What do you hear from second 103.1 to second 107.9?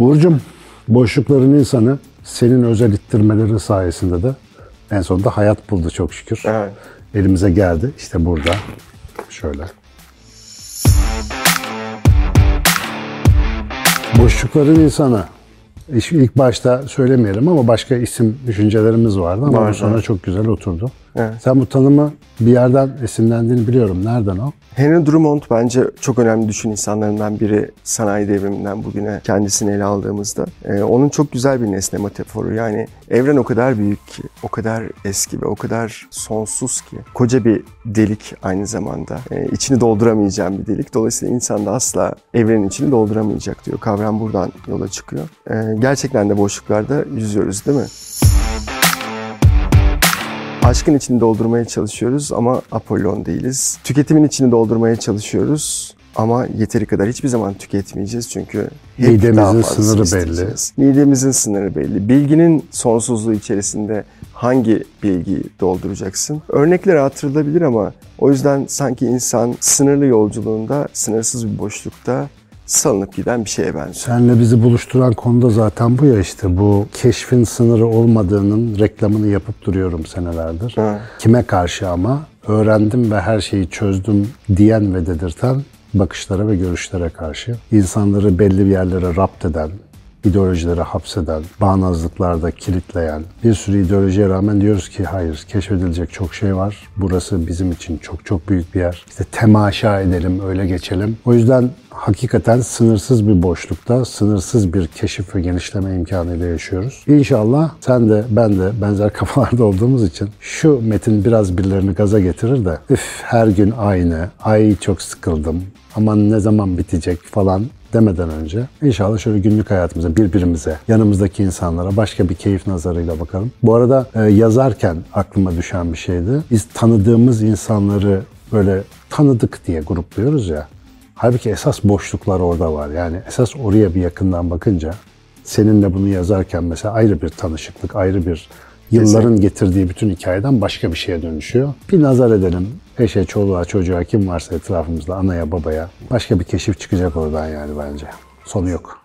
bir boşlukta, sınırsız bir keşif ve genişleme imkanıyla yaşıyoruz. İnşallah